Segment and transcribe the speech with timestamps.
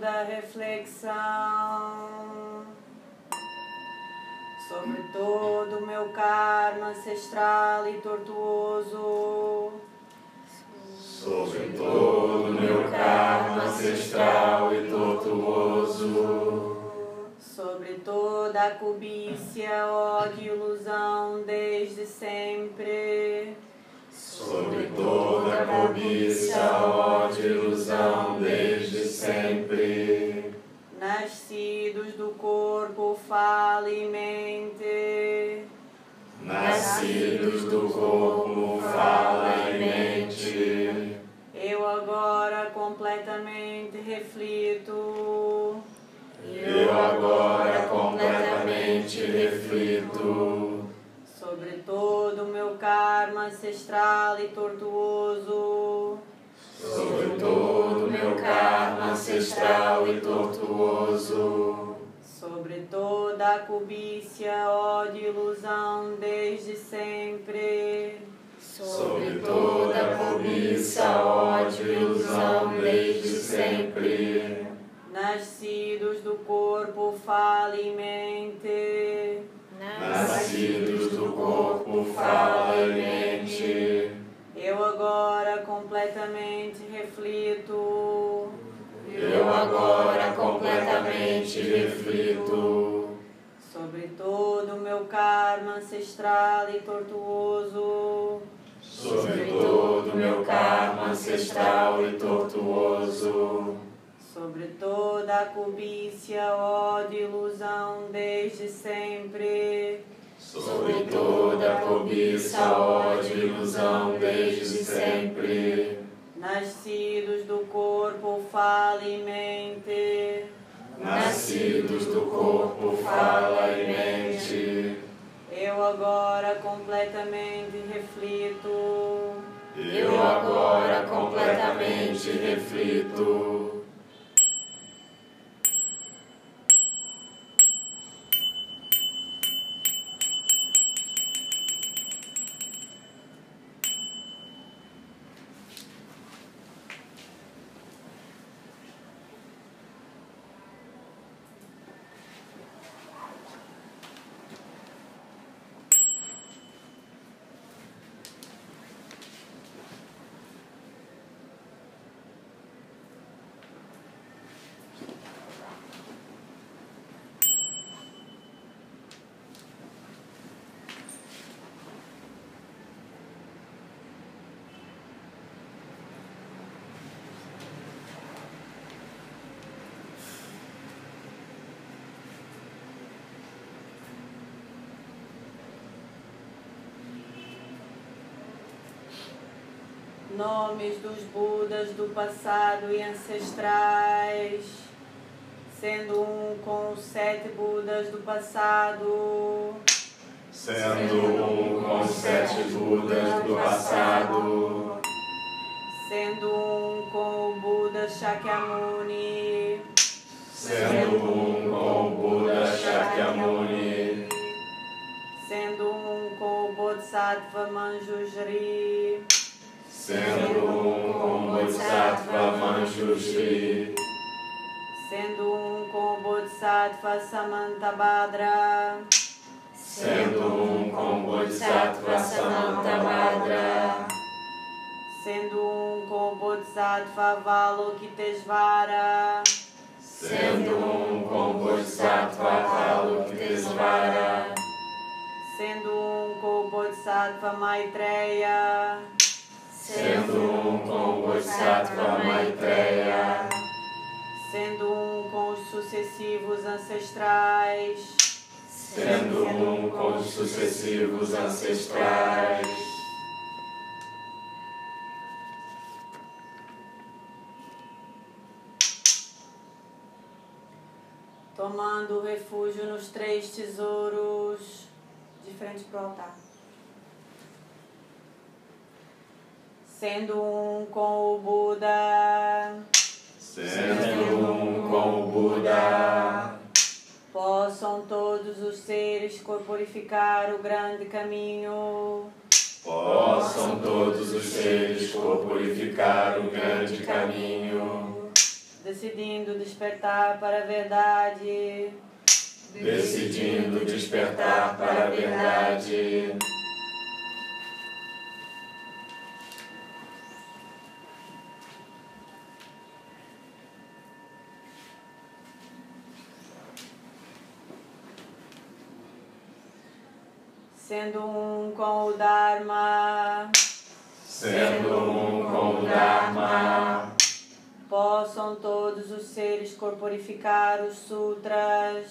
[0.00, 1.50] da reflexão
[4.70, 9.72] sobre todo o meu karma ancestral e tortuoso.
[10.96, 16.76] Sobre todo o meu karma ancestral e tortuoso.
[17.36, 23.56] Sobre toda a cobícia, ódio e ilusão desde sempre.
[24.08, 26.72] Sobre toda a cobiça,
[37.92, 41.16] corpo, fala e mente.
[41.54, 45.82] Eu agora completamente reflito
[46.44, 50.84] Eu agora completamente reflito
[51.38, 56.18] sobre todo o meu karma ancestral e tortuoso.
[56.78, 61.89] sobre todo o meu karma ancestral e tortuoso.
[62.40, 68.16] Sobre toda a cobícia, ódio e ilusão desde sempre.
[68.58, 74.66] Sobre toda a cobiça, ódio e ilusão desde sempre.
[75.12, 79.42] Nascidos do corpo, fala e mente.
[80.00, 84.16] Nascidos do corpo, fala e mente.
[84.56, 88.50] Eu agora completamente reflito
[89.12, 90.09] Eu agora
[95.00, 98.42] meu karma ancestral e tortuoso.
[98.82, 103.76] sobre todo o meu karma ancestral e tortuoso.
[104.32, 110.00] Sobre toda a cobícia, ódio e ilusão desde sempre.
[110.38, 115.98] Sobre toda a cobiça, ódio e ilusão desde sempre.
[116.36, 120.44] Nascidos do corpo, fala e mente.
[120.98, 124.19] Nascidos do corpo, fala e mente.
[125.70, 129.36] Eu agora completamente reflito.
[129.76, 133.59] Eu agora completamente reflito
[190.40, 194.64] nomes dos Budas do passado e ancestrais,
[195.78, 199.76] sendo um com os sete Budas do passado,
[200.50, 204.98] sendo um com os sete Budas do passado,
[206.08, 209.82] sendo um com o Buda Shakyamuni,
[210.54, 214.26] sendo um com o Buda Shakyamuni,
[215.46, 219.22] sendo um com o Bodhisattva Manjushri,
[220.00, 223.94] sendo um com o Bodhisattva Manjushri,
[225.10, 229.02] sendo um com o Bodhisattva Samantabhadra,
[229.74, 234.06] sendo um com o Bodhisattva Samantabhadra,
[235.22, 239.42] sendo um com o Bodhisattva Avalokitesvara,
[240.00, 244.54] sendo um com o Bodhisattva Avalokitesvara,
[245.58, 248.98] sendo um com o Bodhisattva Maitreya,
[249.92, 253.48] sendo um com o Bodhisattva Maitreya,
[254.52, 257.98] sendo um com os sucessivos ancestrais,
[258.68, 262.68] sendo um com os sucessivos ancestrais,
[271.56, 274.86] tomando refúgio nos três tesouros,
[275.44, 276.49] de frente para o altar.
[280.00, 282.72] Sendo um com o Buda,
[283.38, 286.54] sendo um com o Buda,
[287.30, 292.32] possam todos os seres corporificar o grande caminho,
[292.82, 301.90] possam todos os seres corporificar o grande caminho, de decidindo despertar para a verdade,
[302.72, 306.38] decidindo despertar para a verdade.
[320.90, 323.48] Sendo um com o Dharma,
[324.26, 327.12] sendo um com o Dharma,
[327.88, 332.06] possam todos os seres corporificar os sutras,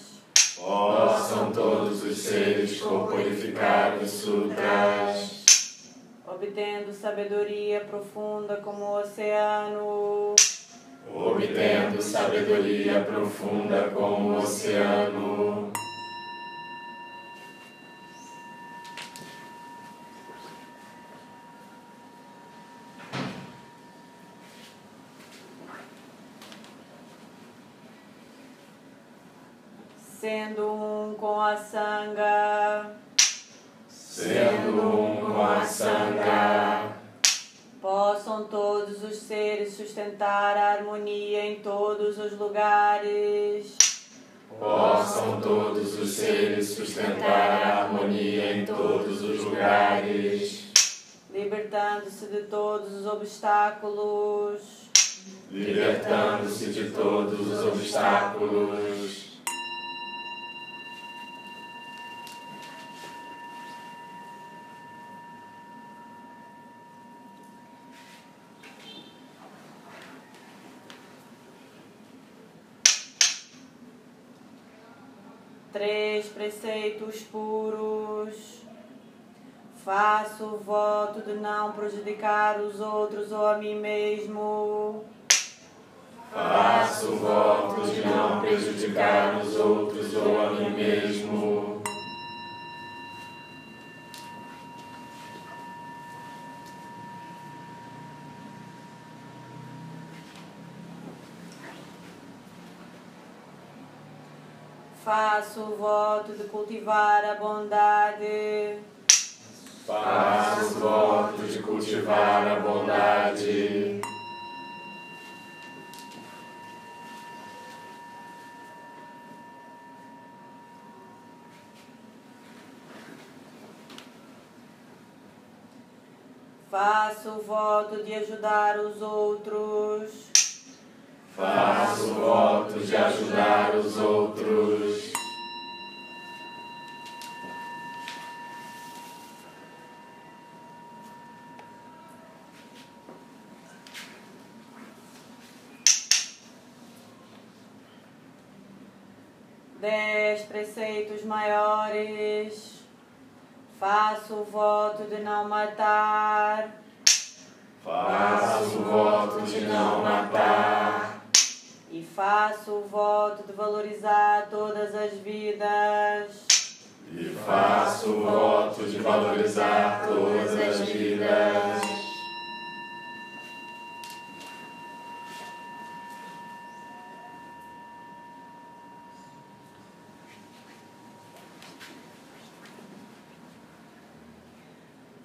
[0.56, 5.90] possam todos os seres corporificar os sutras,
[6.26, 10.34] obtendo sabedoria profunda como o oceano,
[11.14, 15.69] obtendo sabedoria profunda como o oceano.
[30.20, 32.90] Sendo um com a sanga,
[33.88, 36.92] sendo um com a sanga,
[37.80, 43.78] possam todos os seres sustentar a harmonia em todos os lugares,
[44.58, 50.66] possam todos os seres sustentar a harmonia em todos os lugares,
[51.32, 54.60] libertando-se de todos os obstáculos,
[55.50, 59.09] libertando-se de todos os obstáculos.
[75.72, 78.60] Três preceitos puros.
[79.84, 85.04] Faço o voto de não prejudicar os outros ou a mim mesmo.
[86.32, 91.69] Faço o voto de não prejudicar os outros ou a mim mesmo.
[105.10, 108.78] Faço o voto de cultivar a bondade.
[109.84, 114.00] Faço o voto de cultivar a bondade.
[126.70, 130.29] Faço o voto de ajudar os outros.
[131.40, 135.10] Faço o voto de ajudar os outros.
[149.80, 152.84] Dez preceitos maiores.
[153.78, 156.68] Faço o voto de não matar.
[157.82, 160.89] Faço o voto de não matar.
[162.20, 166.46] Faço o voto de valorizar todas as vidas.
[167.14, 171.80] E faço o voto de valorizar todas as vidas.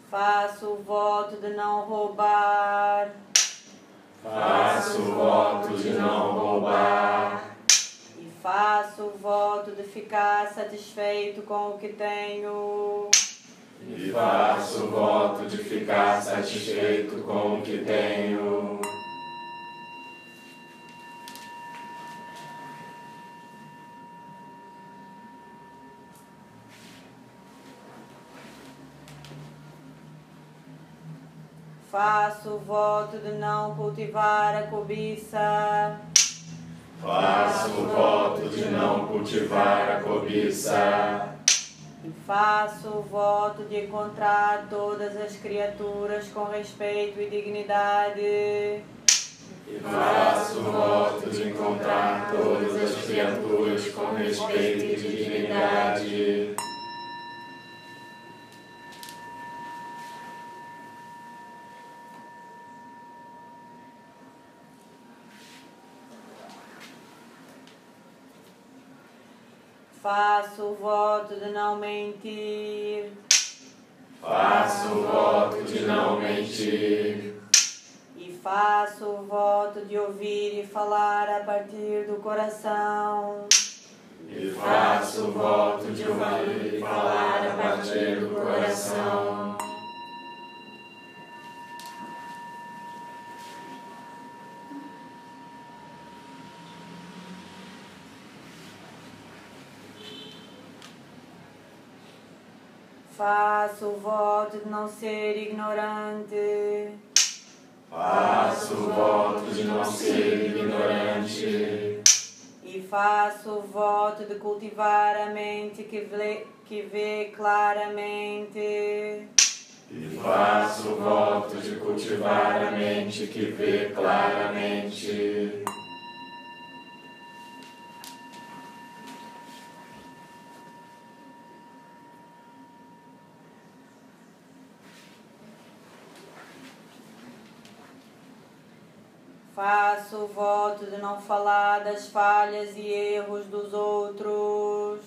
[0.10, 3.12] Faço o voto de não roubar.
[4.26, 7.56] Faço o voto de não roubar.
[8.18, 13.12] E faço o voto de ficar satisfeito com o que tenho.
[13.88, 18.82] E faço o voto de ficar satisfeito com o que tenho.
[31.96, 35.98] Faço o voto de não cultivar a cobiça.
[37.02, 41.30] Faço o voto de não cultivar a cobiça.
[42.04, 48.20] E faço o voto de encontrar todas as criaturas com respeito e dignidade.
[48.22, 56.25] E faço o voto de encontrar todas as criaturas com respeito e dignidade.
[70.06, 73.12] Faço o voto de não mentir.
[74.22, 77.34] Faço o voto de não mentir.
[78.16, 83.48] E faço o voto de ouvir e falar a partir do coração.
[84.30, 89.58] E faço o voto de ouvir e falar a partir do coração.
[103.18, 106.92] Faço o voto de não ser ignorante.
[107.90, 112.02] Faço o voto de não ser ignorante.
[112.66, 118.60] E faço o voto de cultivar a mente que vê, que vê claramente.
[118.60, 125.64] E faço o voto de cultivar a mente que vê claramente.
[139.56, 145.00] Faço o voto de não falar das falhas e erros dos outros.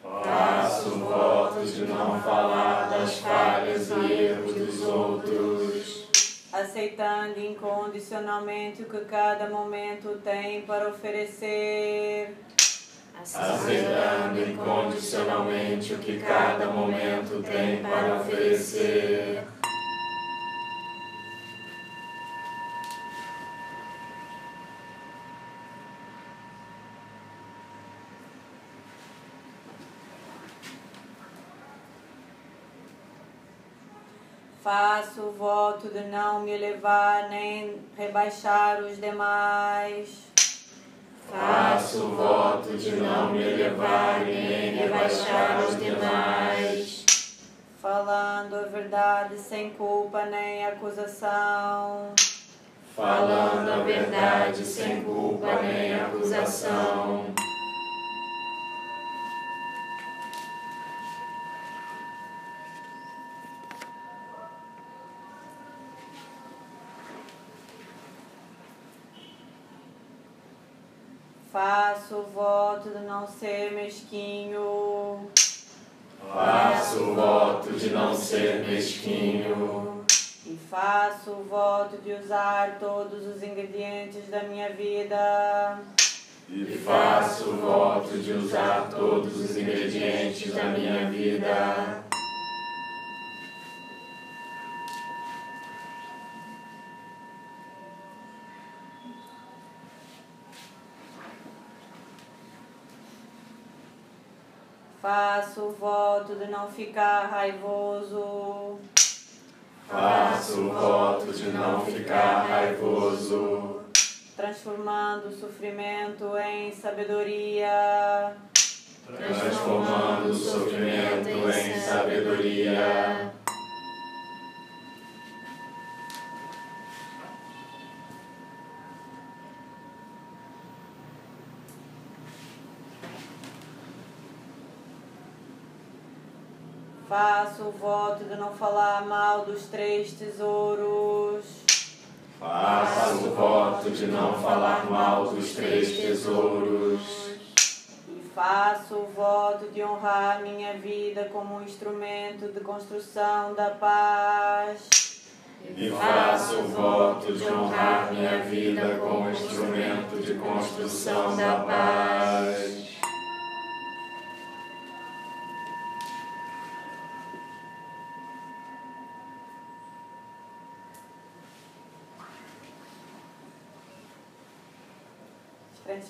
[0.00, 6.08] Faço o voto de não falar das falhas e erros dos outros.
[6.52, 12.36] Aceitando incondicionalmente o que cada momento tem para oferecer.
[13.20, 19.42] Aceitando incondicionalmente o que cada momento tem para oferecer.
[34.62, 40.08] Faço o voto de não me elevar nem rebaixar os demais.
[41.28, 47.04] Faço o voto de não me elevar nem rebaixar os demais.
[47.80, 52.14] Falando a verdade sem culpa nem acusação.
[52.94, 57.34] Falando a verdade sem culpa nem acusação.
[72.12, 75.30] Faço o voto de não ser mesquinho.
[76.30, 80.04] Faço o voto de não ser mesquinho.
[80.44, 85.78] E faço o voto de usar todos os ingredientes da minha vida.
[86.50, 92.11] E faço o voto de usar todos os ingredientes da minha vida.
[105.02, 108.78] Faço o voto de não ficar raivoso.
[109.88, 113.80] Faço o voto de não ficar raivoso.
[114.36, 118.36] Transformando o sofrimento em sabedoria.
[137.12, 141.44] Faço o voto de não falar mal dos três tesouros.
[142.40, 147.02] Faço o voto de não falar mal dos três tesouros.
[148.08, 155.20] E faço o voto de honrar minha vida como um instrumento de construção da paz.
[155.76, 163.01] E faço o voto de honrar minha vida como instrumento de construção da paz.
[175.84, 176.00] Para.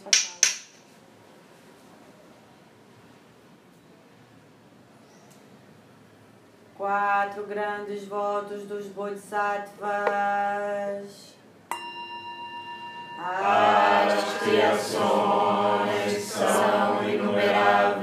[6.77, 9.73] Quatro grandes votos dos Bodhisattvas.
[13.19, 18.02] As criações são inumeráveis.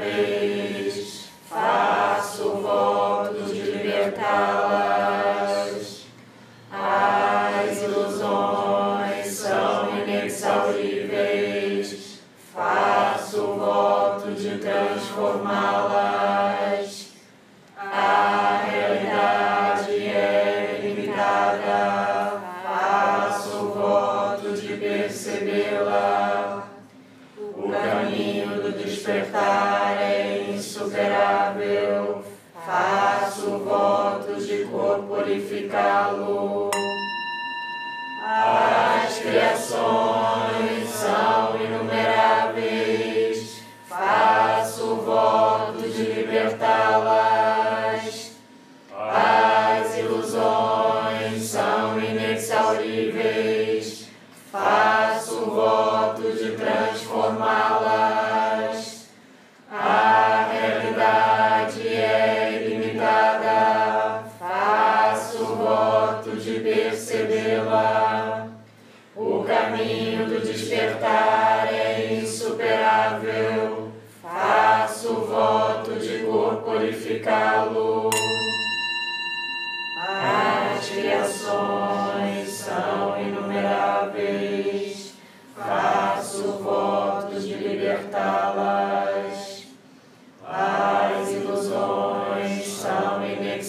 [15.00, 16.09] De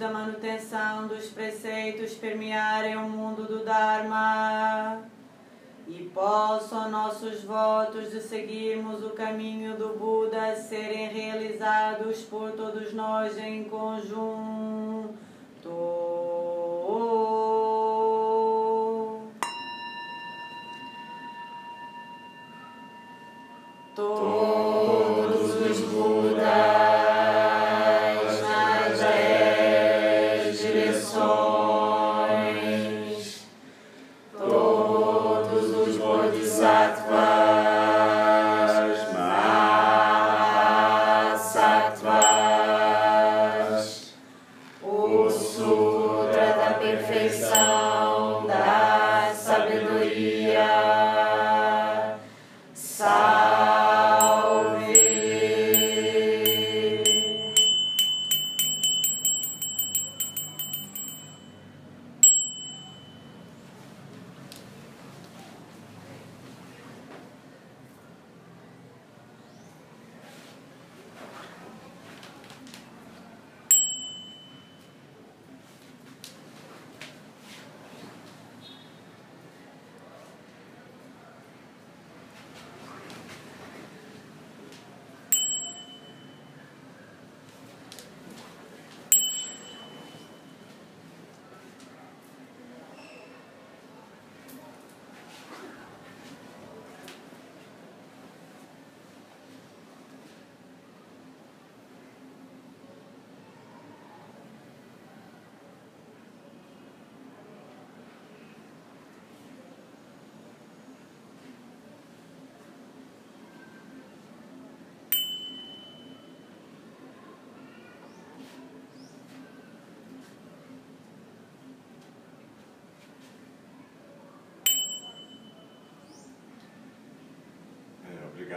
[0.00, 5.02] da manutenção dos preceitos permearem o mundo do Dharma.
[5.86, 13.36] E possam nossos votos de seguirmos o caminho do Buda serem realizados por todos nós
[13.36, 15.10] em conjunto.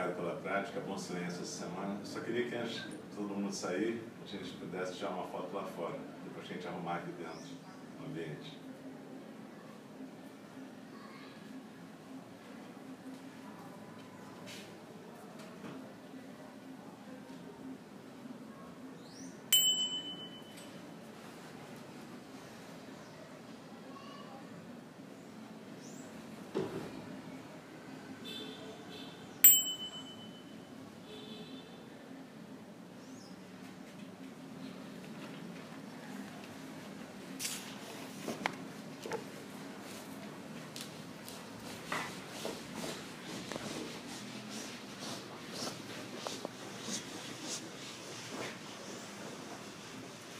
[0.04, 1.98] Obrigado pela prática, bom silêncio essa semana.
[2.00, 5.54] Eu só queria que antes de todo mundo sair, a gente pudesse tirar uma foto
[5.54, 7.40] lá fora, depois a gente arrumar aqui dentro
[8.02, 8.53] o ambiente.